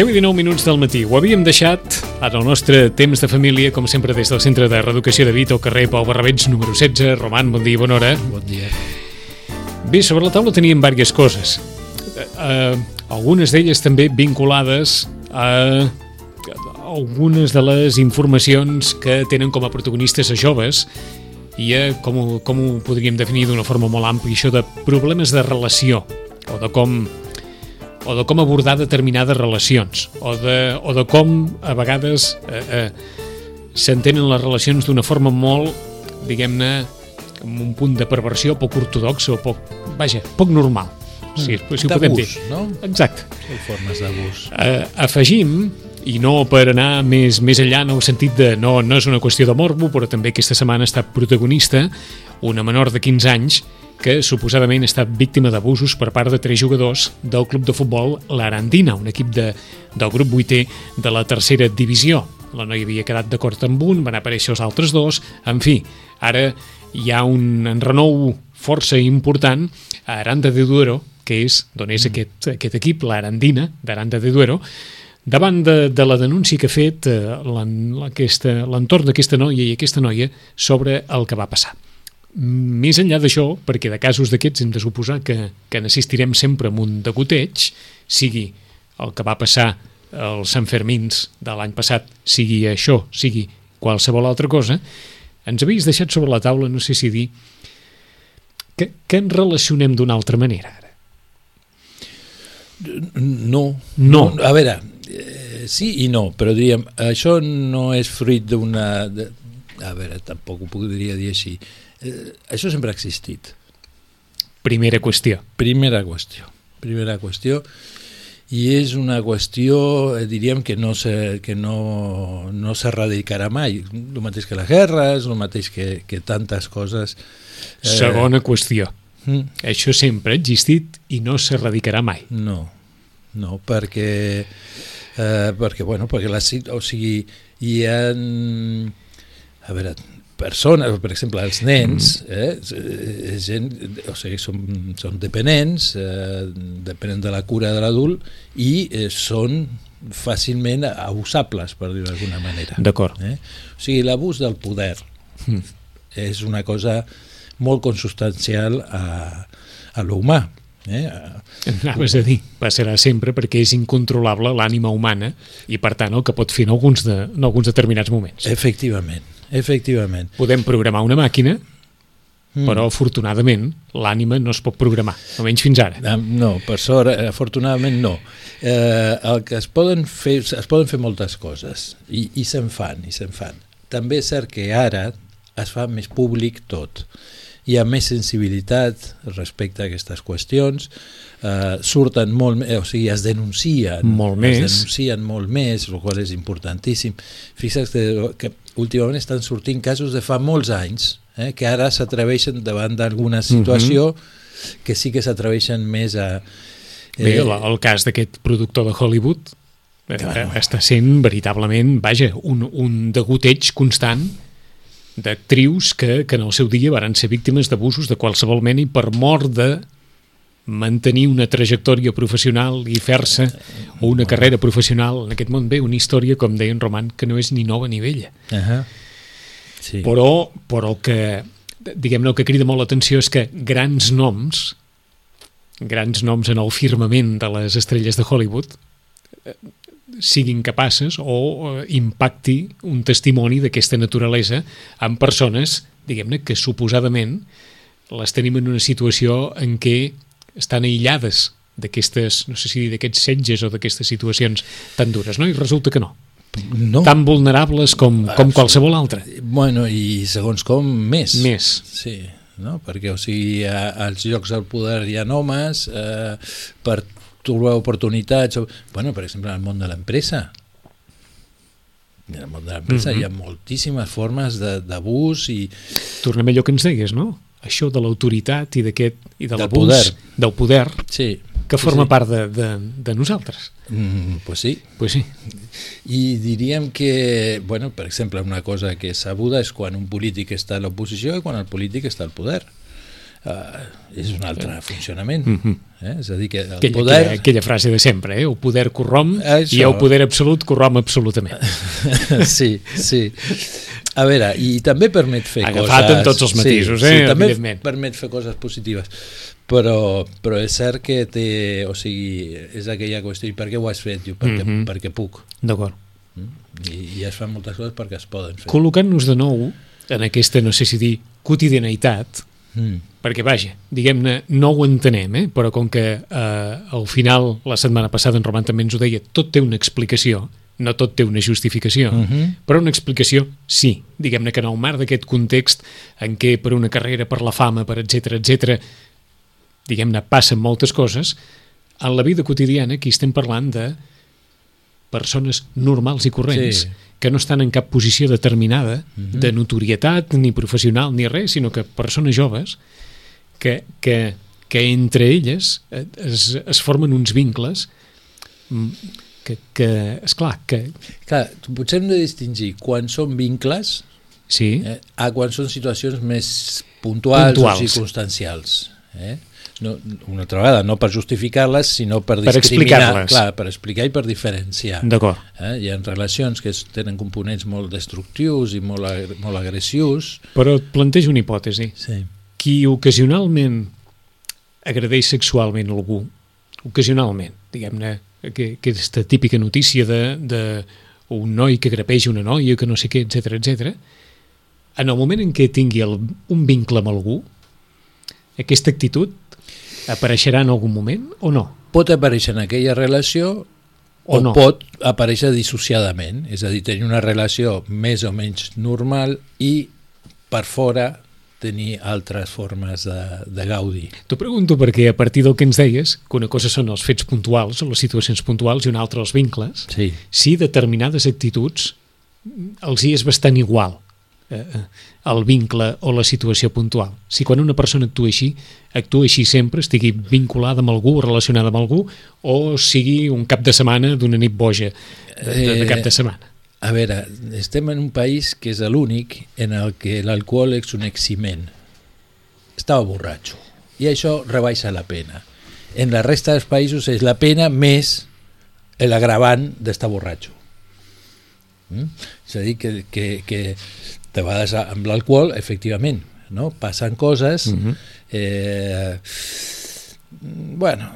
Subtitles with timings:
[0.00, 1.02] 10 i 19 minuts del matí.
[1.04, 4.78] Ho havíem deixat en el nostre temps de família, com sempre, des del Centre de
[4.80, 7.18] Reeducació de Vito, carrer Pau Barrabets, número 16.
[7.20, 8.14] Roman, bon dia i bona hora.
[8.32, 8.70] Bon dia.
[9.92, 11.58] Bé, sobre la taula teníem diverses coses.
[12.16, 12.80] Uh,
[13.12, 15.04] algunes d'elles també vinculades
[15.36, 15.84] a
[16.80, 20.86] algunes de les informacions que tenen com a protagonistes a joves
[21.60, 25.28] i a, com, ho, com ho podríem definir d'una forma molt àmplia, això de problemes
[25.28, 26.06] de relació
[26.48, 27.02] o de com
[28.06, 32.88] o de com abordar determinades relacions o de, o de com a vegades eh, eh,
[33.74, 35.74] s'entenen les relacions d'una forma molt,
[36.28, 36.70] diguem-ne,
[37.44, 39.60] amb un punt de perversió poc ortodoxa o poc,
[39.98, 40.88] vaja, poc normal.
[41.36, 41.76] Si, Mm.
[41.78, 42.26] si ho podem dir.
[42.50, 42.64] No?
[42.82, 43.22] Exacte.
[43.46, 44.40] Són formes d'abús.
[44.58, 45.70] Eh, afegim,
[46.04, 49.20] i no per anar més, més enllà en el sentit de no, no és una
[49.22, 51.84] qüestió de morbo, però també aquesta setmana ha estat protagonista
[52.42, 53.60] una menor de 15 anys
[54.00, 58.96] que suposadament estat víctima d'abusos per part de tres jugadors del club de futbol l'Arandina,
[58.96, 59.50] un equip de,
[59.94, 60.64] del grup 8è
[60.96, 62.24] de la tercera divisió.
[62.56, 65.78] La noia havia quedat d'acord amb un, van aparèixer els altres dos, en fi,
[66.20, 66.48] ara
[66.96, 69.68] hi ha un enrenou força important
[70.06, 74.58] a Aranda de Duero, que és d'on és aquest, aquest equip, l'Arandina, d'Aranda de Duero,
[75.24, 80.30] davant de, de la denúncia que ha fet eh, l'entorn d'aquesta noia i aquesta noia
[80.56, 81.76] sobre el que va passar.
[82.38, 86.78] Més enllà d'això, perquè de casos d'aquests hem de suposar que, que n'assistirem sempre amb
[86.84, 87.70] un degoteig,
[88.06, 88.52] sigui
[89.02, 89.72] el que va passar
[90.14, 93.48] als Sant Fermins de l'any passat, sigui això, sigui
[93.82, 94.76] qualsevol altra cosa,
[95.48, 97.26] ens havies deixat sobre la taula, no sé si dir,
[98.78, 100.88] que, que ens relacionem d'una altra manera ara.
[103.20, 103.64] No.
[103.98, 104.22] No.
[104.42, 104.78] A veure,
[105.10, 109.08] eh, sí i no, però diríem, això no és fruit d'una...
[109.08, 109.30] de-
[109.80, 111.54] A veure, tampoc ho podria dir així.
[112.00, 113.52] Eh, això sempre ha existit.
[114.64, 115.40] Primera qüestió.
[115.60, 116.48] Primera qüestió.
[116.80, 117.62] Primera qüestió.
[118.50, 119.76] I és una qüestió,
[120.18, 123.84] eh, diríem, que no se, que no, no s'erradicarà mai.
[123.94, 127.14] El mateix que la guerra, és el mateix que, que tantes coses.
[127.14, 127.94] Eh...
[127.94, 128.90] Segona qüestió.
[129.26, 132.24] Mm, Això sempre ha existit i no s'erradicarà mai.
[132.32, 132.64] No,
[133.36, 134.10] no, perquè
[135.20, 136.40] eh, perquè, bueno, perquè la,
[136.74, 137.26] o sigui,
[137.60, 139.94] hi ha a veure,
[140.40, 143.68] persones, per exemple, els nens, eh, eh, gent,
[144.08, 144.64] o sigui, són,
[145.00, 146.48] són dependents, eh,
[146.88, 148.24] depenen de la cura de l'adult
[148.56, 149.66] i eh, són
[150.16, 152.80] fàcilment abusables, per dir-ho d'alguna manera.
[152.80, 153.20] D'acord.
[153.20, 153.36] Eh?
[153.76, 154.96] O sigui, l'abús del poder
[155.48, 155.62] Mm.
[156.20, 156.98] és una cosa
[157.64, 159.46] molt consubstancial a,
[159.94, 160.42] a l'humà.
[160.88, 161.04] Eh?
[161.82, 165.32] Anaves a dir, passarà sempre perquè és incontrolable l'ànima humana
[165.68, 168.46] i, per tant, el que pot fer en alguns, de, en alguns determinats moments.
[168.48, 170.30] Efectivament, efectivament.
[170.38, 171.58] Podem programar una màquina,
[172.50, 172.64] Mm.
[172.66, 176.00] però, afortunadament, l'ànima no es pot programar, almenys fins ara.
[176.02, 178.18] Ah, No, per sort, eh, afortunadament no.
[178.60, 183.04] Eh, el que es poden fer, es poden fer moltes coses i, i se'n fan,
[183.06, 183.54] i se'n fan.
[183.88, 185.12] També és cert que ara
[185.56, 187.04] es fa més públic tot.
[187.68, 190.88] Hi ha més sensibilitat respecte a aquestes qüestions,
[191.44, 194.58] eh, surten molt més, o sigui, es denuncien Molt més.
[194.64, 197.14] es denuncien molt més, el qual és importantíssim.
[197.60, 198.04] Fixa't que,
[198.40, 203.42] que últimament estan sortint casos de fa molts anys, eh, que ara s'atreveixen davant d'alguna
[203.42, 204.14] situació
[204.84, 206.40] que sí que s'atreveixen més a...
[207.20, 209.50] Bé, el, el cas d'aquest productor de Hollywood
[210.08, 210.50] eh, Claro.
[210.58, 214.24] està sent veritablement, vaja, un, un degoteig constant
[215.16, 218.86] d'actrius que, que en el seu dia varen ser víctimes d'abusos de qualsevol mena i
[218.86, 219.80] per mort de
[220.70, 223.48] mantenir una trajectòria professional i fer-se
[224.00, 225.68] o una carrera professional en aquest món.
[225.68, 228.30] Bé, una història, com deia en Roman, que no és ni nova ni vella.
[228.52, 228.84] Uh -huh.
[229.80, 230.02] sí.
[230.02, 231.42] Però, però el que,
[231.80, 234.76] diguem-ne, el que crida molt l'atenció és que grans noms
[235.80, 238.76] grans noms en el firmament de les estrelles de Hollywood
[239.44, 239.54] eh,
[240.20, 244.62] siguin capaces o eh, impacti un testimoni d'aquesta naturalesa
[245.00, 247.40] en persones, diguem-ne, que suposadament
[248.10, 250.12] les tenim en una situació en què
[250.58, 251.50] estan aïllades
[251.80, 254.64] d'aquestes, no sé si dir d'aquests setges o d'aquestes situacions
[254.96, 255.48] tan dures, no?
[255.48, 256.14] I resulta que no.
[256.74, 257.04] No.
[257.06, 259.22] Tan vulnerables com, com qualsevol altra.
[259.40, 261.36] Bueno, i segons com, més.
[261.44, 261.68] Més.
[261.86, 262.18] Sí,
[262.60, 262.80] no?
[262.84, 266.34] perquè o sigui, als llocs del poder hi ha homes eh,
[266.82, 267.00] per
[267.42, 270.50] trobar oportunitats o, bueno, per exemple, en el món de l'empresa
[272.30, 273.20] en el món de l'empresa mm -hmm.
[273.20, 275.70] hi ha moltíssimes formes d'abús i...
[276.22, 277.38] Tornem a allò que ens deies, no?
[277.62, 280.14] Això de l'autoritat i d'aquest i de Del poder.
[280.36, 282.08] del poder Sí, que sí, forma sí.
[282.08, 283.72] part de, de, de nosaltres.
[283.88, 285.24] Mm, pues sí, Pues sí.
[286.06, 290.52] I diríem que, bueno, per exemple, una cosa que és sabuda és quan un polític
[290.52, 292.64] està a l'oposició i quan el polític està al poder.
[293.40, 293.86] Uh,
[294.20, 295.46] és un altre funcionament.
[295.46, 295.76] Mhm.
[296.02, 296.16] eh?
[296.20, 297.16] És a dir, que el Aquella, poder...
[297.20, 298.44] aquella, aquella frase de sempre, eh?
[298.44, 299.78] el poder corromp Això.
[299.78, 301.56] i el poder absolut corromp absolutament.
[302.44, 303.32] sí, sí.
[304.20, 306.16] A veure, i també permet fer Agafat coses...
[306.18, 309.08] en tots els matisos, sí, eh, Sí, també permet fer coses positives.
[309.70, 311.86] Però, però és cert que té...
[311.88, 314.24] O sigui, és aquella qüestió, i per què ho has fet?
[314.26, 314.84] Diu, perquè, Mhm.
[314.88, 315.40] perquè puc.
[315.62, 315.94] D'acord.
[316.36, 316.48] Mm?
[316.90, 318.66] I, I es fan moltes coses perquè es poden fer.
[318.68, 319.70] Col·locant-nos de nou
[320.10, 322.44] en aquesta, no sé si dir, quotidianitat,
[322.74, 323.00] Mm.
[323.20, 325.48] Perquè vaja, diguem-ne, no ho entenem, eh?
[325.52, 329.20] però com que eh, al final, la setmana passada en Roman també ens ho deia,
[329.32, 330.46] tot té una explicació,
[330.80, 332.54] no tot té una justificació, Mhm.
[332.64, 335.82] però una explicació sí, diguem-ne que en el marc d'aquest context
[336.20, 338.80] en què per una carrera, per la fama, per etc etc,
[339.86, 341.36] diguem-ne, passen moltes coses,
[342.00, 343.94] en la vida quotidiana aquí estem parlant de
[345.10, 346.88] persones normals i corrents Sí.
[347.18, 351.84] que no estan en cap posició determinada de notorietat, ni professional, ni res, sinó que
[351.84, 352.78] persones joves
[353.60, 354.18] que, que,
[354.72, 357.88] que entre elles eh, es, es formen uns vincles
[358.70, 358.88] mm,
[359.44, 359.90] que, que
[360.24, 360.90] esclar, que
[361.26, 361.44] Clar,
[361.76, 364.00] potser hem de distingir quan són vincles
[364.50, 366.50] sí, eh, a quan són situacions més
[367.02, 367.80] puntuals, Puntuals.
[367.80, 368.90] o circumstancials.
[369.16, 369.36] Eh?
[369.80, 369.94] No,
[370.28, 372.98] una altra vegada, no per justificar-les, sinó per Per discriminar.
[373.00, 373.30] explicar-les.
[373.32, 375.00] Clar, per explicar i per diferenciar.
[375.08, 375.38] d'acord.
[375.58, 375.78] Eh?
[375.80, 380.34] Hi ha relacions que tenen components molt destructius i molt, ag- molt agressius.
[380.52, 381.88] Però et plantejo una hipòtesi.
[381.96, 382.18] Sí.
[382.60, 383.86] Qui ocasionalment
[384.84, 386.22] agredeix sexualment algú,
[386.88, 388.18] ocasionalment, diguem-ne,
[388.52, 390.62] que, que aquesta típica notícia de, de
[391.36, 393.94] un noi que grapeja una noia, que no sé què, etc etc.
[394.96, 396.16] en el moment en què tingui el,
[396.50, 397.40] un vincle amb algú,
[398.60, 399.32] aquesta actitud
[400.10, 401.68] apareixerà en algun moment o no?
[401.94, 404.52] Pot aparèixer en aquella relació o, O no.
[404.54, 409.88] pot aparèixer dissociadament, és a dir, tenir una relació més o menys normal i
[410.52, 411.08] per fora
[411.60, 414.06] tenir altres formes de, de gaudi.
[414.26, 417.26] T'ho pregunto perquè a partir del que ens deies, que una cosa són els fets
[417.28, 420.10] puntuals o les situacions puntuals i una altra els vincles, Sí.
[420.30, 421.94] si determinades actituds
[422.88, 423.98] els hi és bastant igual
[424.50, 424.84] eh, eh,
[425.30, 427.12] el vincle o la situació puntual.
[427.28, 428.54] Si quan una persona actua així,
[428.96, 432.06] actua així sempre, estigui vinculada amb algú, relacionada amb algú,
[432.42, 436.49] o sigui un cap de setmana d'una nit boja de, de, de cap de setmana.
[436.80, 437.26] A veure,
[437.58, 441.66] estem en un país que és l'únic en el que l'alcohol és un eximent.
[442.78, 443.58] Estava borratxo.
[444.00, 445.42] I això rebaixa la pena.
[445.92, 448.22] En la resta dels països és la pena més
[449.00, 450.54] l'agravant d'estar borratxo.
[451.90, 452.08] Mm?
[452.48, 453.60] És a dir, que, que, que
[454.32, 456.70] de vegades amb l'alcohol, efectivament, no?
[456.70, 457.68] passen coses...
[457.74, 457.96] Mhm.
[458.32, 459.18] eh,
[460.40, 461.10] bueno,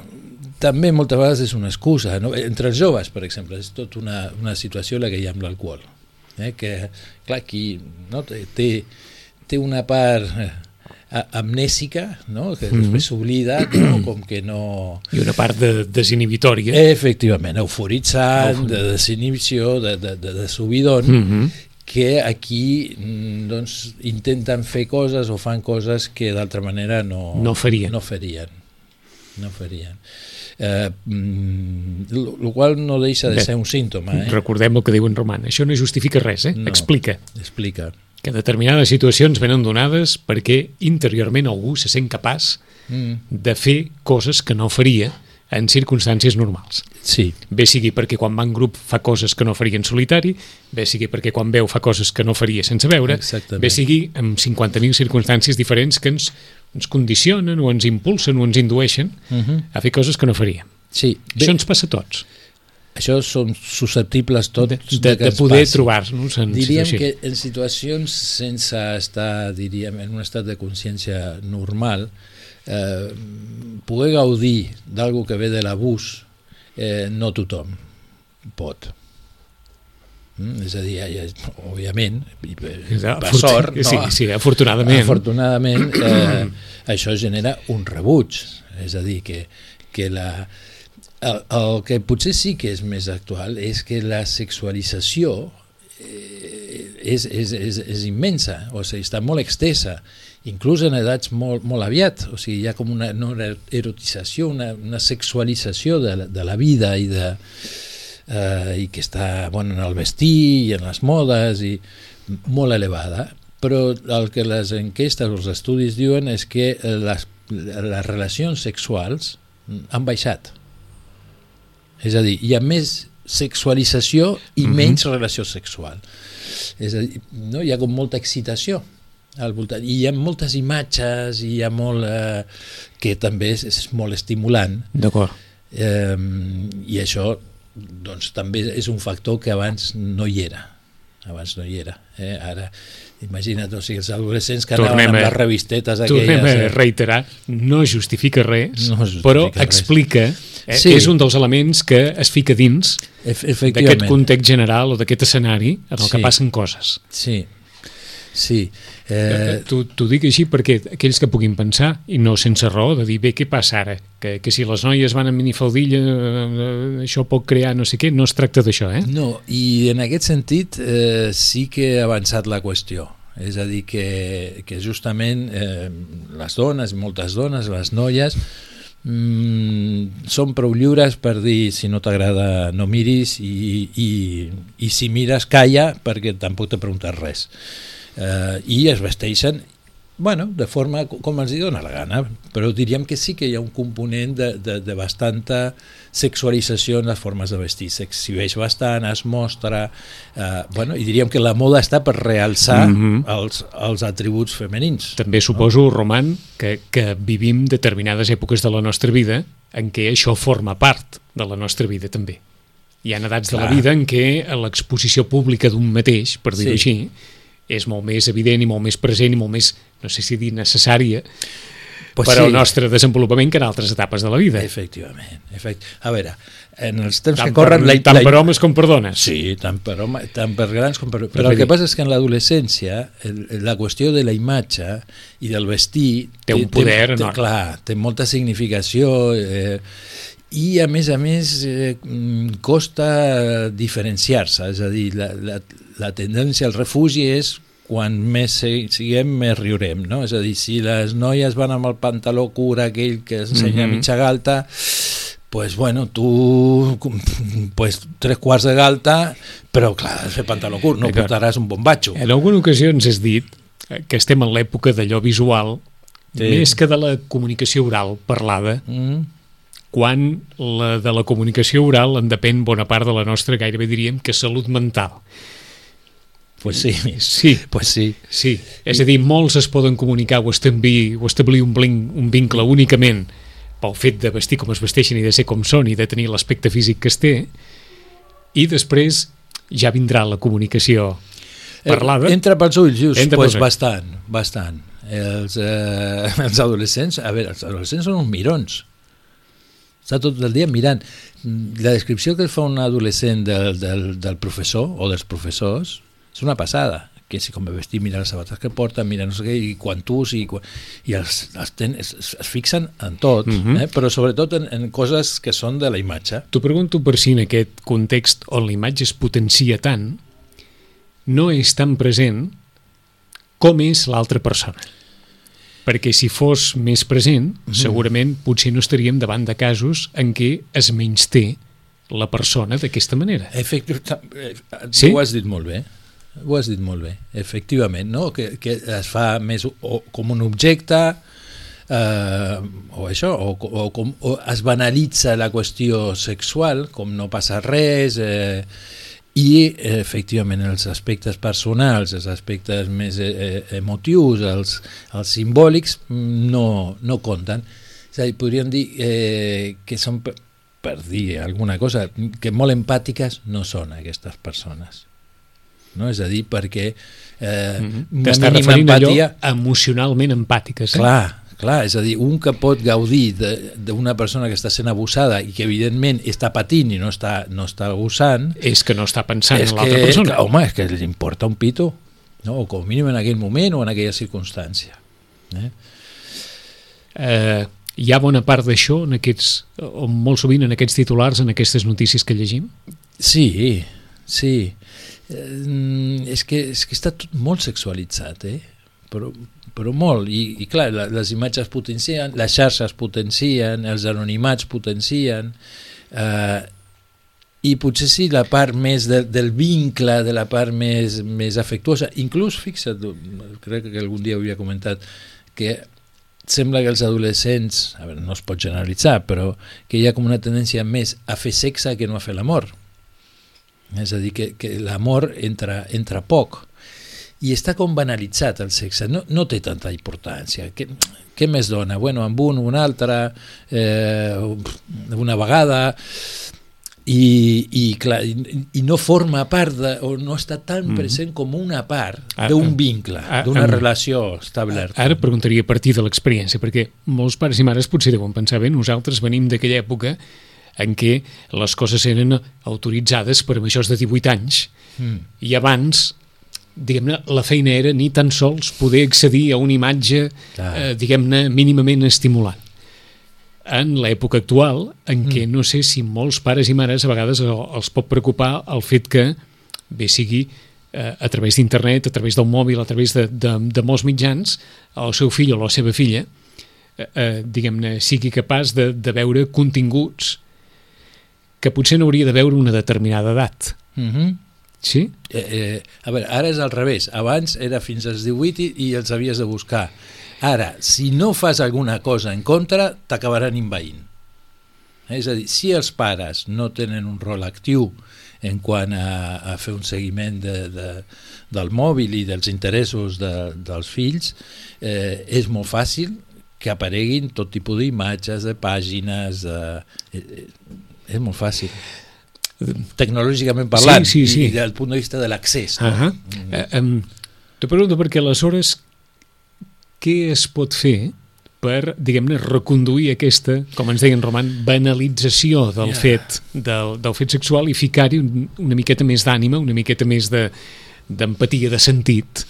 [0.64, 2.16] també moltes vegades és una excusa.
[2.24, 2.32] No?
[2.38, 5.44] Entre els joves, per exemple, és tot una, una situació la que hi ha amb
[5.44, 5.82] l'alcohol.
[6.40, 6.54] Eh?
[6.58, 6.76] Que,
[7.28, 7.66] clar, qui
[8.10, 8.24] no?
[8.26, 10.48] té, té, una part eh,
[11.38, 12.56] amnèsica, no?
[12.58, 14.00] que després s'oblida, no?
[14.02, 14.62] com que no...
[15.14, 16.74] I una part de, desinhibitòria.
[16.90, 21.46] Efectivament, euforitzant, de desinhibició, de, de, de, de subidon, Mhm.
[21.86, 27.54] que aquí mm, doncs, intenten fer coses o fan coses que d'altra manera no, No
[27.54, 27.92] farien.
[27.92, 28.48] No farien.
[29.38, 29.98] No farien.
[30.58, 34.12] Eh, mm, lo, lo qual no deixa de Bé, ser un símptoma.
[34.24, 34.28] Eh?
[34.30, 35.44] Recordem el que diu en Roman.
[35.50, 36.54] Això no justifica res, eh?
[36.56, 36.68] No.
[36.70, 37.92] Explica Explica.
[38.22, 42.58] que determinades situacions venen donades perquè interiorment algú se sent capaç
[42.88, 45.06] Mm, de fer coses que no faria
[45.50, 46.82] en circumstàncies normals.
[47.00, 50.34] sí, Bé sigui perquè quan va en grup fa coses que no faria en solitari,
[50.70, 53.62] bé sigui perquè quan veu fa coses que no faria sense veure, Exactament.
[53.62, 56.30] bé sigui amb 50.000 circumstàncies diferents que ens,
[56.74, 59.62] ens condicionen o ens impulsen o ens indueixen uh -huh.
[59.72, 60.66] a fer coses que no faríem.
[60.90, 61.18] sí.
[61.34, 62.26] Bé, Això ens passa a tots,
[62.94, 66.98] això són susceptibles tots de, de, de, de poder trobar-nos en Diríem situació.
[66.98, 72.08] que en situacions sense estar, diríem, en un estat de consciència normal,
[72.66, 73.08] eh,
[73.84, 76.22] poder gaudir d'algú que ve de l'abús,
[76.76, 77.74] eh, no tothom
[78.54, 78.94] pot.
[80.36, 80.64] Mm?
[80.66, 81.24] És a dir, ja,
[81.70, 82.74] òbviament, i per,
[83.38, 83.86] sort, no?
[83.86, 86.46] sí, sí, afortunadament, afortunadament eh,
[86.90, 88.40] això genera un rebuig.
[88.82, 89.44] És a dir, que,
[89.94, 90.48] que la,
[91.22, 95.36] el, el que potser sí que és més actual és que la sexualització
[96.02, 100.00] eh, és, és, és, és immensa, o sigui, està molt extesa,
[100.50, 104.72] inclús en edats molt, molt aviat, o sigui, hi ha com una, una erotització, una,
[104.74, 107.36] una sexualització de la, de la vida i de,
[108.28, 111.78] eh, i que està bueno, en el vestir i en les modes i
[112.46, 113.28] molt elevada
[113.64, 119.36] però el que les enquestes o els estudis diuen és que les, les relacions sexuals
[119.90, 120.52] han baixat
[122.04, 124.74] és a dir, hi ha més sexualització i mm -hmm.
[124.76, 126.00] menys relació sexual
[126.78, 127.62] és a dir, no?
[127.62, 128.82] hi ha com molta excitació
[129.38, 129.82] al voltant.
[129.82, 132.44] I hi ha moltes imatges i hi ha molt eh,
[133.02, 134.80] que també és, és molt estimulant.
[134.92, 135.34] D'acord.
[135.72, 136.16] Eh,
[136.86, 137.32] I això
[137.74, 140.68] doncs també és un factor que abans no hi era
[141.26, 142.36] abans no hi era eh?
[142.36, 142.68] ara
[143.24, 146.26] imagina't, o sigui, els adolescents que tornem anaven amb les revistetes aquelles...
[146.28, 146.68] Tornem a eh?
[146.72, 149.62] reiterar, no justifica res, no justifica però res.
[149.64, 150.92] explica, eh, sí.
[150.92, 155.98] és un dels elements que es fica dins d'aquest context general o d'aquest escenari en
[155.98, 156.12] el sí.
[156.12, 156.98] que passen coses.
[157.08, 157.40] Sí,
[158.34, 158.66] Sí.
[159.08, 159.62] Eh...
[159.64, 163.32] T'ho dic així perquè aquells que puguin pensar, i no sense raó, de dir, bé,
[163.36, 163.96] què passa ara?
[164.20, 168.10] Que, que si les noies van amb minifaldilla eh, això pot crear no sé què,
[168.12, 169.04] no es tracta d'això, eh?
[169.06, 173.08] No, i en aquest sentit eh, sí que ha avançat la qüestió.
[173.40, 175.88] És a dir, que, que justament eh,
[176.38, 178.36] les dones, moltes dones, les noies,
[179.04, 184.10] mm, són prou lliures per dir si no t'agrada no miris i, i,
[184.78, 187.48] i si mires calla perquè tampoc te preguntes res
[188.16, 189.62] eh, i es vesteixen
[190.16, 192.20] bueno, de forma com els dona la gana,
[192.54, 195.74] però diríem que sí que hi ha un component de, de, de bastanta
[196.14, 197.88] sexualització en les formes de vestir.
[197.90, 199.88] S'exhibeix bastant, es mostra...
[200.36, 203.24] Eh, bueno, I diríem que la moda està per realçar mm -hmm.
[203.34, 205.14] els, els atributs femenins.
[205.18, 205.90] També suposo, no?
[205.90, 211.18] Roman, que, que vivim determinades èpoques de la nostra vida en què això forma part
[211.34, 212.38] de la nostra vida també.
[213.02, 213.60] Hi ha edats Clar.
[213.60, 216.78] de la vida en què l'exposició pública d'un mateix, per dir-ho sí.
[216.78, 217.10] així,
[217.68, 220.52] és molt més evident i molt més present i molt més, no sé si dir
[220.56, 221.22] necessària,
[222.14, 222.42] pues per sí.
[222.44, 224.62] al nostre desenvolupament que en altres etapes de la vida.
[224.62, 225.40] Efectivament.
[225.54, 225.82] Efect...
[226.06, 226.36] A veure,
[226.78, 227.82] en els temps tant que corren...
[227.82, 228.22] Per, la, tant la...
[228.26, 229.18] per homes com per dones.
[229.18, 231.24] Sí, tant per, home, tant per grans com per...
[231.32, 233.00] Però el que passa és que en l'adolescència
[233.66, 235.00] la qüestió de la imatge
[235.42, 236.28] i del vestir...
[236.46, 239.10] Té un poder té, té, Clar, té molta significació...
[239.34, 239.80] Eh,
[240.54, 241.96] i a més a més eh,
[242.62, 245.56] costa diferenciar-se, és a dir, la, la,
[246.00, 250.22] la tendència al refugi és quan més siguem, més riurem, no?
[250.24, 253.90] És a dir, si les noies van amb el pantaló cura aquell que ensenya mm
[253.90, 253.96] -hmm.
[253.96, 254.66] mitja galta,
[255.50, 256.98] pues bueno, tu
[257.74, 259.36] pues tres quarts de galta,
[259.70, 262.14] però clar, has de fer pantaló curt, no portaràs un bombatxo.
[262.16, 263.44] En alguna ocasió ens has dit
[264.08, 265.78] que estem en l'època d'allò visual,
[266.34, 266.42] sí.
[266.42, 269.24] més que de la comunicació oral parlada, mm -hmm
[269.94, 274.18] quan la de la comunicació oral en depèn bona part de la nostra, gairebé diríem
[274.18, 275.20] que salut mental.
[276.64, 278.14] Pues sí, sí, pues sí.
[278.30, 278.54] sí.
[278.88, 282.64] És a dir, molts es poden comunicar o establir, o establir un, blinc, un vincle
[282.64, 283.26] únicament
[283.82, 286.24] pel fet de vestir com es vesteixen i de ser com són i de tenir
[286.32, 287.34] l'aspecte físic que es té,
[288.56, 289.26] i després
[289.68, 292.32] ja vindrà la comunicació eh, parlada.
[292.32, 294.80] Entra pels ulls, just, Entra pues bastant, bastant.
[295.04, 298.80] Els, eh, els adolescents, a veure, els adolescents són uns mirons
[300.04, 301.00] està tot el dia mirant.
[301.44, 305.98] La descripció que fa un adolescent del, del, del professor o dels professors
[306.34, 309.46] és una passada que si com vestir, mira les sabates que porta, mira no sé
[309.46, 310.44] què, i quantus, i,
[311.08, 313.76] i els, els ten, es, es fixen en tot, uh mhm.
[313.76, 313.82] -huh.
[313.82, 313.88] eh?
[313.88, 316.42] però sobretot en, en coses que són de la imatge.
[316.50, 320.18] T'ho pregunto per si en aquest context on la imatge es potencia tant,
[321.26, 322.52] no és tan present
[323.58, 324.80] com és l'altra persona
[325.84, 327.74] perquè si fos més present, mm -hmm.
[327.74, 331.56] segurament potser no estaríem davant de casos en què es menysté
[332.08, 333.50] la persona d'aquesta manera.
[333.52, 334.54] Efectivament, eh,
[334.90, 335.10] sí?
[335.10, 335.84] ho has dit molt bé.
[336.42, 338.32] Ho has dit molt bé, efectivament, no?
[338.34, 340.98] que, que es fa més o, com un objecte
[341.88, 342.58] eh,
[342.96, 348.18] o això, o, o, com, o es banalitza la qüestió sexual, com no passa res,
[348.18, 348.64] eh,
[349.34, 354.76] i efectivament els aspectes personals, els aspectes més eh, eh, emotius, els,
[355.14, 357.64] els simbòlics no, no compten.
[358.12, 360.36] És a dir, podríem dir eh, que són, per,
[360.84, 365.04] per dir alguna cosa, que molt empàtiques no són aquestes persones.
[365.96, 366.08] No?
[366.10, 366.94] És a dir, perquè
[367.40, 368.36] eh, mm -hmm.
[368.38, 369.36] una mínima empatia...
[369.42, 370.94] emocionalment empàtiques.
[370.94, 370.98] Eh?
[370.98, 374.88] Clar, clar, és a dir, un que pot gaudir de- d'una persona que està sent
[374.88, 379.04] abusada i que evidentment està patint i no està, no està abusant, És que no
[379.04, 380.34] està pensant en l'altra persona.
[380.36, 381.94] que, home, és que li importa un pito,
[382.44, 382.58] no?
[382.60, 384.98] o com a mínim en aquell moment o en aquella circumstància.
[385.56, 385.70] Eh?
[387.14, 391.52] Eh, hi ha bona part d'això en aquests, o molt sovint en aquests titulars, en
[391.52, 392.68] aquestes notícies que llegim?
[393.18, 393.84] Sí,
[394.26, 394.74] sí.
[395.32, 398.60] Eh, és, que, és que està tot molt sexualitzat, eh?
[399.14, 399.30] però,
[399.76, 400.28] però molt.
[400.28, 405.52] I, i clar, la, les imatges potencien, les xarxes potencien, els anonimats potencien,
[406.10, 406.60] eh,
[407.64, 412.10] i potser sí la part més de, del vincle, de la part més, més afectuosa,
[412.20, 413.06] inclús, fixa't,
[413.64, 415.04] crec que algun dia ho havia comentat,
[415.56, 415.78] que
[416.50, 419.54] sembla que els adolescents, a veure, no es pot generalitzar, però
[419.88, 422.68] que hi ha com una tendència més a fer sexe que no a fer l'amor.
[424.00, 426.62] És a dir, que, que l'amor entra, entra poc.
[427.44, 430.70] I està com banalitzat el sexe, no, no té tanta importància.
[430.74, 430.86] Què,
[431.36, 431.98] què més dona?
[432.00, 433.32] Bueno, amb un, un altre,
[433.70, 434.38] eh,
[435.18, 435.94] una vegada,
[437.04, 440.94] i, i, clar, i, i no forma part de, o no està tan Mhm.
[440.96, 445.02] present com una part Ah, d'un ah, vincle, ah, d'una relació establerta.
[445.04, 448.70] Ara preguntaria a partir de l'experiència, perquè molts pares i mares potser deuen pensar bé,
[448.70, 450.16] nosaltres venim d'aquella època
[450.78, 455.16] en què les coses eren autoritzades per majors de 18 anys Mm.
[455.42, 456.12] i abans
[456.76, 460.28] diguem-ne, la feina era ni tan sols poder accedir a una imatge
[460.58, 462.58] eh, diguem-ne, mínimament estimulant.
[463.64, 467.48] En l'època actual, en què no sé si molts pares i mares a vegades el-
[467.74, 469.34] els pot preocupar el fet que
[469.90, 470.44] bé sigui
[470.92, 474.58] eh, a través d'internet, a través del mòbil, a través de, de, de molts mitjans,
[474.96, 476.22] el seu fill o la seva filla
[476.98, 480.36] eh, eh, diguem-ne, sigui capaç de, de veure continguts
[481.64, 483.74] que potser no hauria de veure una determinada edat.
[483.96, 484.36] Mm -hmm.
[484.84, 485.10] Sí?
[485.30, 487.08] eh, eh, a veure, ara és al revés.
[487.12, 489.90] Abans era fins als 18 i, i els havies de buscar.
[490.40, 494.02] Ara, si no fas alguna cosa en contra, t'acabaran invaint.
[495.08, 497.92] És a dir, si els pares no tenen un rol actiu
[498.42, 500.88] en quant a, a fer un seguiment de, de,
[501.48, 504.34] del mòbil i dels interessos de, dels fills,
[504.80, 506.18] eh, és molt fàcil
[506.58, 509.44] que apareguin tot tipus d'imatges, de pàgines...
[509.48, 509.60] De,
[510.12, 511.70] eh, eh, és molt fàcil
[512.96, 514.44] tecnològicament parlant Sí, sí, sí.
[514.48, 515.88] i del punt de vista de l'accés no?
[515.88, 516.12] Uh -huh.
[516.52, 517.02] eh, um,
[517.58, 518.78] Te pregunto perquè aleshores
[520.00, 521.10] què es pot fer
[521.60, 525.94] per, diguem-ne, reconduir aquesta, com ens deia en Roman, banalització del Ja.
[525.94, 530.28] fet del, del fet sexual i ficar-hi un, una miqueta més d'ànima, una miqueta més
[530.30, 530.50] de
[531.08, 532.46] d'empatia, de sentit.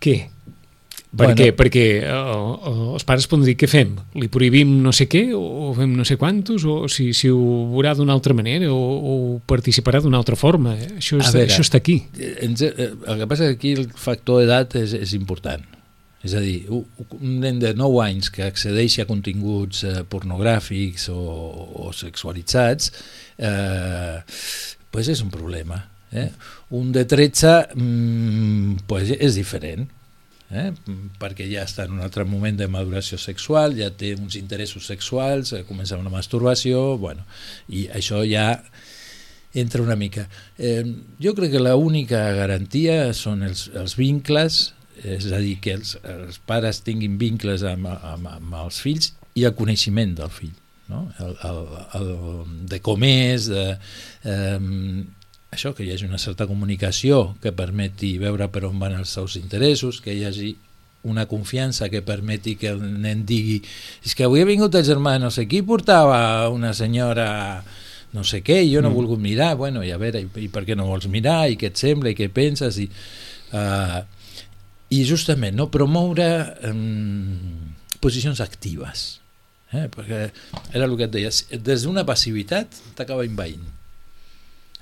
[0.00, 0.28] Què?
[1.12, 1.36] Per Bueno.
[1.36, 1.50] què?
[1.52, 3.90] Perquè eh, eh, els pares poden dir què fem?
[4.16, 7.42] Li prohibim no sé què o fem no sé quantos o si, si ho
[7.74, 10.72] veurà d'una altra manera o, o participarà d'una altra forma.
[10.80, 10.88] Eh?
[11.02, 11.98] Això, és, veure, això està aquí.
[12.16, 15.68] Ens- el que passa és que aquí el factor edat és, és important
[16.22, 21.18] és a dir, un nen de 9 anys que accedeixi a continguts pornogràfics o,
[21.82, 22.92] o sexualitzats
[23.42, 24.20] eh,
[24.94, 25.80] pues és un problema
[26.14, 26.28] eh?
[26.78, 29.88] un de 13 mm, pues és diferent
[30.52, 30.70] eh?
[31.20, 35.54] perquè ja està en un altre moment de maduració sexual, ja té uns interessos sexuals,
[35.56, 37.24] eh, comença una masturbació, bueno,
[37.68, 38.62] i això ja
[39.54, 40.28] entra una mica.
[40.58, 40.84] Eh,
[41.20, 44.62] jo crec que l'única garantia són els, els vincles,
[45.02, 49.46] és a dir, que els, els pares tinguin vincles amb, amb, amb els fills i
[49.48, 50.54] el coneixement del fill,
[50.92, 51.06] no?
[51.24, 51.60] el, el,
[51.98, 52.12] el,
[52.70, 53.66] de com és, de,
[54.28, 54.58] eh,
[55.52, 59.36] això, que hi hagi una certa comunicació que permeti veure per on van els seus
[59.36, 60.54] interessos, que hi hagi
[61.04, 63.58] una confiança que permeti que el nen digui
[64.06, 67.26] és que avui ha vingut el germà no sé qui portava una senyora
[68.14, 68.96] no sé què, i jo no he Mm.
[69.00, 71.72] volgut mirar bueno, i a veure, i, i per què no vols mirar i què
[71.72, 72.88] et sembla, i què penses i,
[73.52, 74.00] uh,
[74.90, 76.30] i justament no promoure
[76.70, 79.20] um, posicions actives
[79.72, 79.88] eh?
[79.90, 80.30] perquè
[80.72, 83.81] era el que et deia des d'una passivitat t'acaba invaint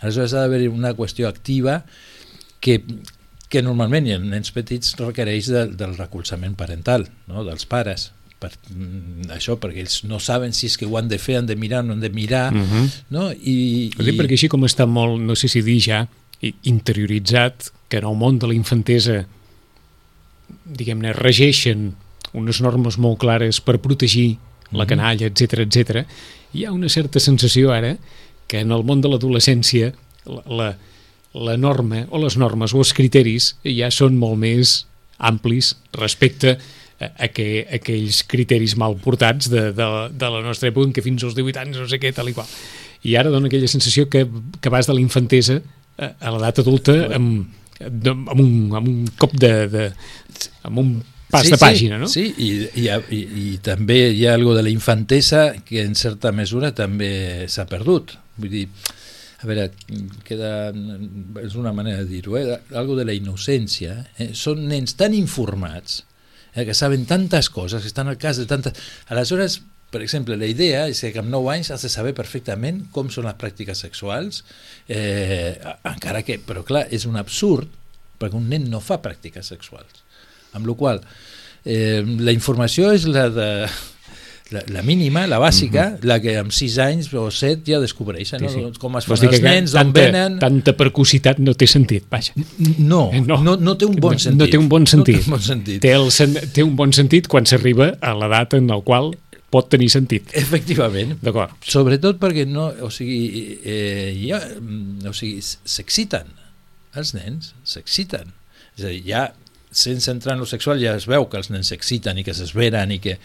[0.00, 1.84] aleshores ha d'haver una qüestió activa
[2.60, 2.80] que,
[3.48, 7.44] que normalment i en nens petits requereix de, del recolzament parental no?
[7.44, 8.10] dels pares
[8.40, 11.46] per, mm, això, perquè ells no saben si és que ho han de fer, han
[11.46, 12.86] de mirar, no han de mirar Uh -huh.
[13.10, 13.30] no?
[13.32, 14.16] I, I...
[14.16, 16.08] Perquè així com està molt, no sé si dir ja,
[16.64, 19.26] interioritzat, que en el món de la infantesa,
[20.64, 21.94] diguem-ne, regeixen
[22.32, 24.38] unes normes molt clares per protegir
[24.72, 24.88] la Mhm.
[24.88, 26.06] canalla, etc etc.
[26.54, 27.96] hi ha una certa sensació ara
[28.50, 29.92] que en el món de l'adolescència
[30.26, 30.68] la, la,
[31.46, 34.80] la norma o les normes o els criteris ja són molt més
[35.30, 36.56] amplis respecte
[37.00, 41.04] a, que, a aquells criteris mal portats de, de, de la nostra època en què
[41.04, 42.48] fins als 18 anys no sé què, tal i qual.
[43.06, 44.26] I ara dona aquella sensació que,
[44.60, 45.60] que vas de la infantesa
[45.96, 47.46] a, a l'edat adulta amb,
[47.80, 49.86] amb, un, amb un cop de, de
[50.68, 50.92] amb un
[51.30, 52.08] pas sí, de pàgina, sí, no?
[52.10, 52.50] Sí, i,
[52.82, 57.46] i, i, i també hi ha algo de la infantesa que en certa mesura també
[57.50, 58.16] s'ha perdut.
[58.40, 58.66] Vull dir,
[59.40, 59.70] a veure,
[60.26, 60.52] queda,
[61.40, 62.58] és una manera de dir-ho, eh?
[62.76, 63.96] algo de la innocència.
[64.18, 64.30] Eh?
[64.36, 66.02] Són nens tan informats
[66.52, 66.66] eh?
[66.68, 68.76] que saben tantes coses, que estan al cas de tantes...
[69.08, 73.08] Aleshores, per exemple, la idea és que amb 9 anys has de saber perfectament com
[73.10, 74.44] són les pràctiques sexuals,
[74.92, 75.56] eh,
[75.88, 77.72] encara que, però clar, és un absurd,
[78.20, 80.04] perquè un nen no fa pràctiques sexuals.
[80.52, 81.00] Amb la qual
[81.64, 83.48] eh, la informació és la de
[84.50, 86.04] la, la mínima, la bàsica, mm -hmm.
[86.10, 88.72] la que amb 6 anys o 7 ja descobreixen, Sí, no?
[88.72, 88.78] sí.
[88.80, 90.38] com es fan els nens, tanta, venen...
[90.40, 92.32] Tanta precocitat no té sentit, vaja.
[92.78, 93.22] No, No.
[93.26, 94.38] no, no, no té un bon No- sentit.
[94.40, 95.16] No té un bon No sentit.
[95.16, 95.80] té un bon sentit.
[95.80, 99.14] Té, el, sen- té un bon sentit quan s'arriba a l'edat en el qual
[99.50, 100.24] pot tenir sentit.
[100.32, 101.16] Efectivament.
[101.22, 101.50] D'acord.
[101.62, 106.26] Sobretot perquè no, o sigui, eh, ja, mm, o sigui, s'exciten.
[106.96, 108.32] Els nens s'exciten.
[108.76, 109.32] És a dir, ja
[109.70, 112.90] sense entrar en lo sexual ja es veu que els nens s'exciten i que s'esveren
[112.90, 113.16] i que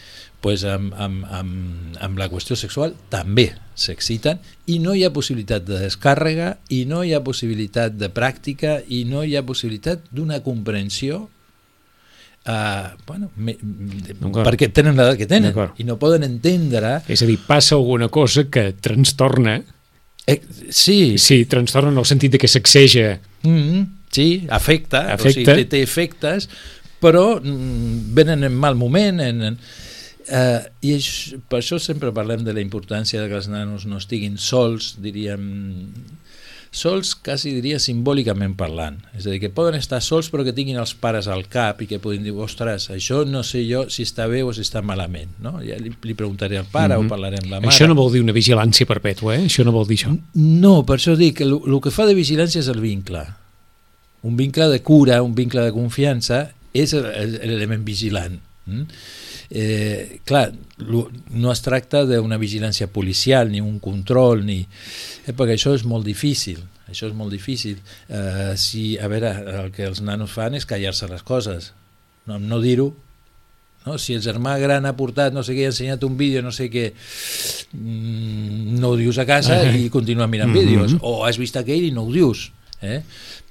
[0.41, 5.65] pues, amb, amb, amb, amb la qüestió sexual també s'exciten i no hi ha possibilitat
[5.65, 10.43] de descàrrega i no hi ha possibilitat de pràctica i no hi ha possibilitat d'una
[10.45, 11.27] comprensió
[12.45, 13.55] Uh, bueno, me,
[14.45, 18.43] perquè tenen l'edat que tenen i no poden entendre És a dir, passa alguna cosa
[18.53, 19.55] que trastorna,
[20.29, 20.35] eh,
[20.69, 23.85] sí, sí, trastorna en el sentit de que sacseja Mm -hmm.
[24.15, 25.29] Sí, afecta, Afecta.
[25.29, 26.49] O sigui, té, té efectes,
[27.03, 29.19] però mm, venen en mal moment.
[29.21, 29.57] En, en,
[30.31, 33.99] uh, I això, per això sempre parlem de la importància de que els nanos no
[33.99, 35.43] estiguin sols, diríem,
[36.75, 38.97] sols quasi diria simbòlicament parlant.
[39.15, 41.87] És a dir, que poden estar sols però que tinguin els pares al cap i
[41.89, 45.31] que puguin dir, ostres, això no sé jo si està bé o si està malament.
[45.43, 45.57] No?
[45.63, 47.05] Ja li, li preguntaré al pare mm -hmm.
[47.05, 47.71] o parlaré amb la mare.
[47.71, 49.45] Això no vol dir una vigilància perpètua, eh?
[49.45, 50.17] Això no vol dir això.
[50.35, 53.25] No, per això dic que el, el que fa de vigilància és el vincle.
[54.25, 58.39] Un vincle de cura, un vincle de confiança, és el- el- l'element vigilant.
[58.65, 58.81] Mm?
[59.51, 60.47] Eh, clar,
[61.29, 64.63] no es tracta d'una vigilància policial, ni un control, ni...
[65.27, 66.63] Eh, perquè això és molt difícil.
[66.89, 67.77] Això és molt difícil.
[68.09, 69.31] Eh, si, a veure,
[69.65, 71.73] el que els nanos fan és callar-se les coses.
[72.25, 72.89] No, no dir-ho,
[73.85, 73.99] no?
[74.01, 76.71] si el germà gran ha portat no sé què, ha ensenyat un vídeo, no sé
[76.73, 76.87] què
[77.73, 80.57] mm, no ho dius a casa i continua mirant Mhm.
[80.59, 83.03] vídeos o has vist aquell i no ho dius eh?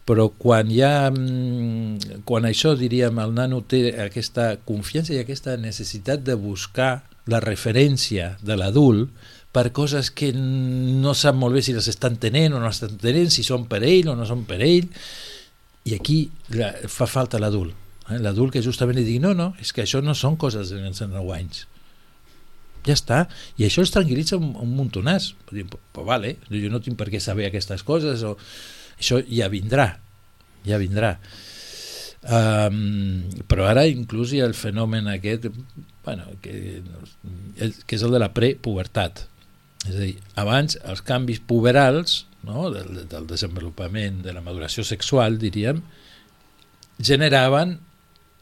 [0.04, 6.24] Però quan ha mm, quan això diríem el nano té aquesta confiança i aquesta necessitat
[6.24, 9.08] de buscar la referència de l'adult
[9.54, 12.98] per coses que no sap molt bé si les estan tenint o no les estan
[13.00, 14.90] tenint, si són per ell o no són per ell
[15.84, 16.18] i aquí
[16.52, 17.72] la, fa falta l'adult
[18.10, 18.18] eh?
[18.20, 21.00] l'adult que justament li digui no, no, és que això no són coses de nens
[21.00, 21.64] de 9 anys
[22.84, 23.24] ja està,
[23.56, 27.08] i això els tranquil·litza un, un muntonàs dir, pues, pues vale, jo no tinc per
[27.08, 28.34] què saber aquestes coses o
[28.98, 29.92] això ja vindrà
[30.64, 31.14] ja vindrà.
[32.24, 35.50] Um, però ara inclús hi ha el fenomen aquest
[36.04, 36.80] bueno, que,
[37.84, 39.26] que és el de la prepubertat.
[39.84, 45.36] És a dir, abans els canvis puberals no, del, del desenvolupament de la maduració sexual
[45.40, 45.82] diríem
[46.96, 47.74] generaven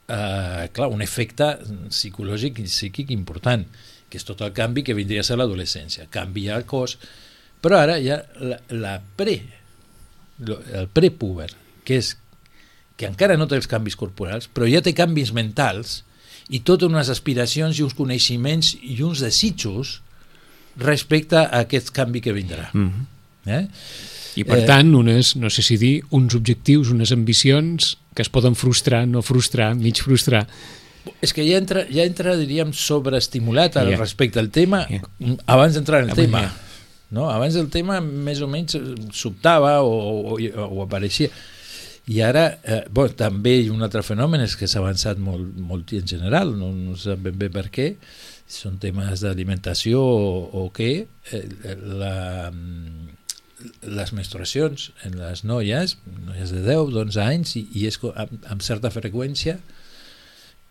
[0.07, 1.49] eh, clar, un efecte
[1.89, 3.65] psicològic i psíquic important
[4.07, 6.07] que és tot el canvi que vindria a ser l'adolescència.
[6.13, 6.95] Canvia el cos
[7.63, 9.41] però ara hi ha la, la pre
[10.73, 11.49] el prepuber
[11.83, 12.15] que és
[12.97, 16.03] que encara no té els canvis corporals però ja té canvis mentals
[16.49, 20.01] i totes unes aspiracions i uns coneixements i uns desitjos
[20.77, 23.05] respecte a aquest canvi que vindrà Mm -hmm.
[23.49, 23.67] eh?
[24.35, 28.29] I per Eh, tant, unes, no sé si dir, uns objectius, unes ambicions que es
[28.29, 30.47] poden frustrar, no frustrar, mig frustrar.
[31.21, 33.97] És que ja entra, ja entra diríem, sobreestimulat al Ja.
[33.97, 35.01] respecte al tema Ja.
[35.45, 36.39] abans d'entrar en el Home, tema.
[36.41, 36.53] ja.
[37.13, 37.29] No?
[37.29, 38.77] Abans el tema més o menys
[39.13, 39.93] sobtava o,
[40.33, 41.29] o, o apareixia.
[42.11, 45.53] I ara, eh, bon, també hi ha un altre fenomen és que s'ha avançat molt,
[45.55, 47.93] molt en general, no, no sap ben bé per què,
[48.49, 50.89] són temes d'alimentació o, o què,
[51.31, 51.45] eh,
[52.01, 52.15] la,
[53.87, 55.95] les menstruacions en les noies,
[56.27, 59.59] noies de 10, 11 anys, i, i és amb, amb certa freqüència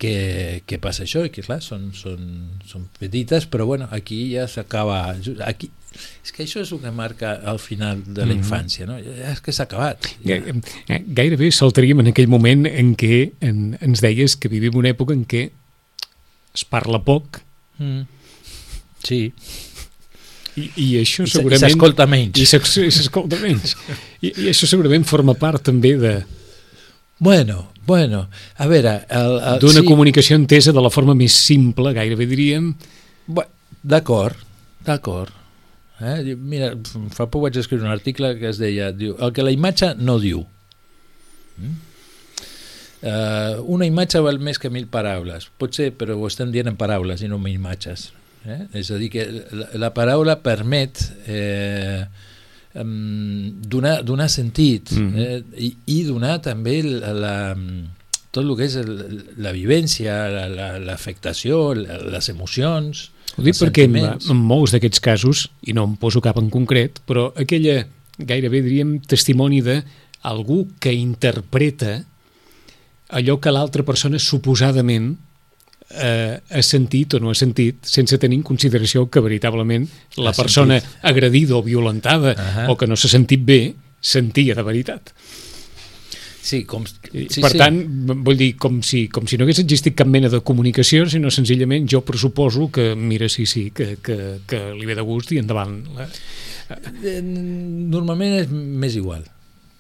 [0.03, 2.27] que, que passa això, i que clar, són, són,
[2.69, 5.15] són petites, però bueno, aquí ja s'acaba...
[5.47, 5.71] Aquí,
[6.25, 8.43] és que això és el que marca el final de la Mhm.
[8.43, 8.97] infància, no?
[8.99, 10.05] És que s'ha acabat.
[10.25, 10.37] Ja.
[10.89, 15.13] Eh, Gairebé saltaríem en aquell moment en què en, ens deies que vivim una època
[15.13, 15.51] en què
[16.55, 17.41] es parla poc
[17.79, 18.03] Mm.
[19.03, 19.33] Sí.
[20.57, 21.71] i, i això I s- i segurament...
[21.73, 22.39] s'escolta menys.
[22.39, 23.75] I s'escolta menys.
[24.21, 26.25] I, I això segurament forma part també de
[27.19, 28.29] Bueno, bueno,
[28.59, 29.07] a veure...
[29.61, 32.75] d'una sí, comunicació entesa de la forma més simple, gairebé diríem,
[33.83, 34.37] D'acord,
[34.87, 35.33] d'acord.
[36.03, 36.35] Eh?
[36.35, 36.73] Mira,
[37.15, 40.19] fa poc vaig escriure un article que es deia diu, el que la imatge no
[40.23, 40.43] diu.
[41.61, 41.81] Mm?
[43.03, 45.49] Uh, una imatge val més que mil paraules.
[45.59, 48.11] Potser, però ho estem dient en paraules i no en imatges.
[48.47, 48.61] Eh?
[48.79, 52.03] És a dir, que la, la paraula permet eh,
[52.79, 55.19] um, donar, donar sentit mm.
[55.19, 57.35] eh, i, i donar també la, la,
[58.31, 58.95] tot el que és el,
[59.43, 60.19] la vivència,
[60.87, 63.09] l'afectació, la, la, les emocions...
[63.37, 67.01] Ho dic perquè en, en molts d'aquests casos, i no em poso cap en concret,
[67.09, 67.87] però aquella,
[68.19, 69.81] gairebé diríem, testimoni de
[70.29, 72.03] algú que interpreta
[73.13, 75.13] allò que l'altra persona suposadament
[75.93, 79.85] eh, ha sentit o no ha sentit sense tenir en consideració que veritablement
[80.17, 80.99] la ha persona sentit.
[81.03, 82.71] agredida o violentada uh -huh.
[82.73, 85.13] o que no s'ha sentit bé sentia de veritat.
[86.43, 87.59] Sí, com, sí, per sí.
[87.61, 87.77] tant,
[88.27, 91.87] vull dir, com si, com si no hagués existit cap mena de comunicació, sinó senzillament
[91.91, 94.17] jo pressuposo que, mira, sí, sí, que, que,
[94.51, 95.79] que li ve de gust i endavant.
[96.03, 99.23] Eh, normalment és més igual.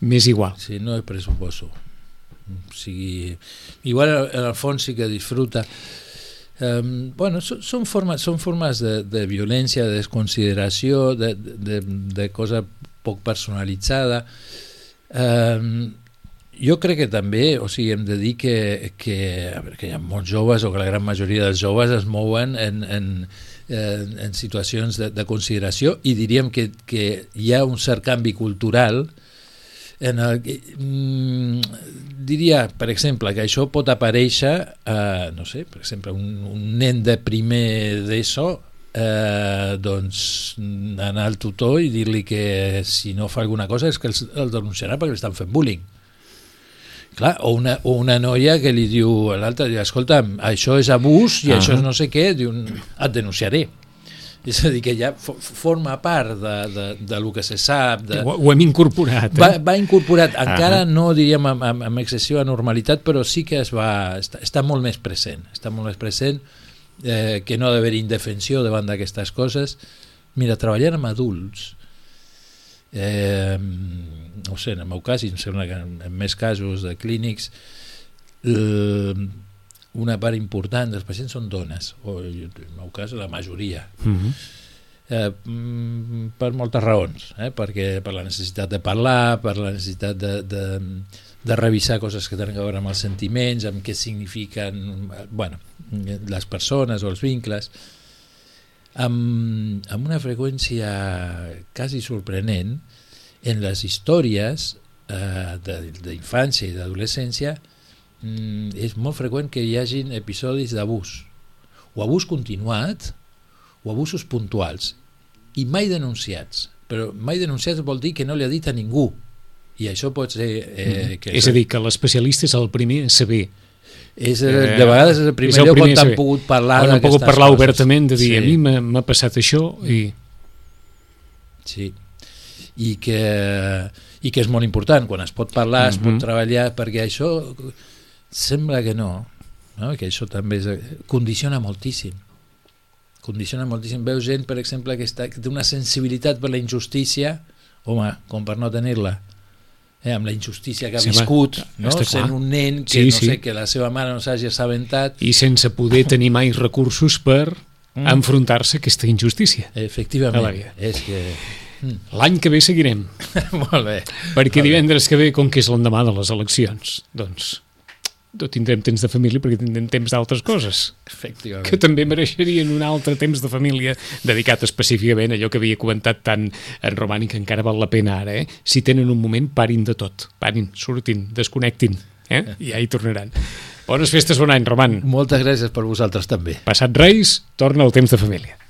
[0.06, 0.54] Més igual.
[0.62, 1.72] Sí, no és pressuposo
[2.52, 3.36] o sigui,
[3.84, 5.66] igual en el fons sí que disfruta
[6.62, 12.60] Um, bueno, són formes, són formes de, de violència, de desconsideració, de, de, de cosa
[13.02, 14.20] poc personalitzada.
[15.10, 15.88] Um,
[16.62, 19.16] jo crec que també, o sigui, hem de dir que, que,
[19.50, 22.06] a veure, que hi ha molts joves, o que la gran majoria dels joves es
[22.06, 23.08] mouen en, en,
[23.68, 28.34] en, en situacions de, de consideració i diríem que, que hi ha un cert canvi
[28.38, 29.08] cultural
[30.02, 31.60] en el, mm,
[32.26, 37.02] diria, per exemple, que això pot aparèixer, eh, no sé, per exemple, un, un nen
[37.06, 38.48] de primer d'ESO
[38.94, 40.20] eh, doncs
[40.58, 44.50] anar al tutor i dir-li que si no fa alguna cosa és que el, el
[44.52, 45.86] denunciarà perquè li estan fent bullying.
[47.14, 51.42] Clar, o una, o una noia que li diu a l'altre, escolta, això és abús
[51.44, 51.58] i uh -huh.
[51.58, 53.68] això és no sé què, diu, et denunciaré.
[54.44, 58.02] És a dir, que ja forma part de, de, de lo que se sap.
[58.02, 58.22] De...
[58.22, 59.30] Ho, ho hem incorporat.
[59.36, 59.38] Eh?
[59.38, 60.92] Va, va incorporat, encara uh -huh.
[60.92, 64.82] no diríem amb, amb, amb excessiva normalitat, però sí que es va, està, està molt
[64.82, 65.44] més present.
[65.52, 66.40] Està molt més present
[67.04, 69.78] eh, que no ha d'haver indefensió davant d'aquestes coses.
[70.34, 71.76] Mira, treballant amb adults,
[72.92, 76.94] eh, no sé, en el meu cas, i em sembla que en, més casos de
[77.00, 77.50] clínics,
[78.44, 79.14] eh,
[79.92, 83.88] una part important dels pacients són dones, o en el meu cas la majoria.
[84.04, 84.32] -huh.
[85.08, 87.50] eh, mm, per moltes raons, eh?
[87.50, 90.80] perquè per la necessitat de parlar, per la necessitat de, de,
[91.42, 95.58] de revisar coses que tenen a veure amb els sentiments, amb què signifiquen bueno,
[96.28, 97.70] les persones o els vincles,
[98.94, 100.88] amb, amb una freqüència
[101.76, 102.76] quasi sorprenent
[103.42, 104.72] en les històries
[105.08, 107.56] eh, d'infància i d'adolescència
[108.22, 111.22] mm, és molt freqüent que hi hagin episodis d'abús,
[111.94, 113.12] o abús continuat,
[113.82, 114.94] o abusos puntuals,
[115.58, 116.68] i mai denunciats.
[116.88, 119.10] Però mai denunciats vol dir que no li ha dit a ningú.
[119.80, 120.48] I això pot ser...
[120.48, 121.18] Eh, mm.
[121.20, 123.46] que és a dir, que l'especialista és el primer a saber
[124.16, 126.82] és, eh, de vegades és el primer, és el primer lloc on han pogut parlar
[126.84, 127.60] on han pogut parlar coses.
[127.60, 128.36] obertament de dir sí.
[128.36, 130.02] a mi m'ha passat això i...
[131.64, 131.92] Sí,
[132.82, 133.22] i que,
[134.20, 135.94] i que és molt important quan es pot parlar, mm -hmm.
[135.94, 136.20] es pot mhm.
[136.20, 137.28] treballar perquè això
[138.32, 139.26] Sembla que no,
[139.76, 139.92] no?
[140.00, 140.68] que això també és,
[141.06, 142.14] condiciona moltíssim.
[143.20, 144.06] Condiciona moltíssim.
[144.06, 147.34] Veus gent, per exemple, que, està, que té una sensibilitat per la injustícia,
[147.84, 149.18] home, com per no tenir-la,
[150.04, 151.94] eh, amb la injustícia que ha sí, viscut, no?
[152.02, 153.30] sent un nen que sí, no sí.
[153.32, 155.20] sé, que la seva mare no s'hagi assabentat.
[155.22, 158.06] I sense poder tenir mai recursos per mm.
[158.16, 159.70] enfrontar-se a aquesta injustícia.
[159.74, 160.64] Efectivament.
[160.78, 161.24] És que...
[161.82, 161.98] Mm.
[162.14, 163.06] L'any que ve seguirem.
[163.64, 163.98] Molt bé.
[164.36, 165.10] Perquè Molt divendres bé.
[165.10, 167.56] que ve, com que és l'endemà de les eleccions, doncs
[168.32, 171.66] no tindrem temps de família perquè tindrem temps d'altres coses Efectivament.
[171.68, 176.22] que també mereixerien un altre temps de família dedicat específicament a allò que havia comentat
[176.24, 178.46] tant en Romani que encara val la pena ara eh?
[178.64, 181.98] si tenen un moment parin de tot parin, surtin, desconnectin
[182.30, 182.42] eh?
[182.58, 183.34] i ja hi tornaran
[183.82, 185.00] Bones festes, bon any, Roman.
[185.10, 186.54] Moltes gràcies per vosaltres també.
[186.64, 188.54] Passat Reis, torna el temps de família.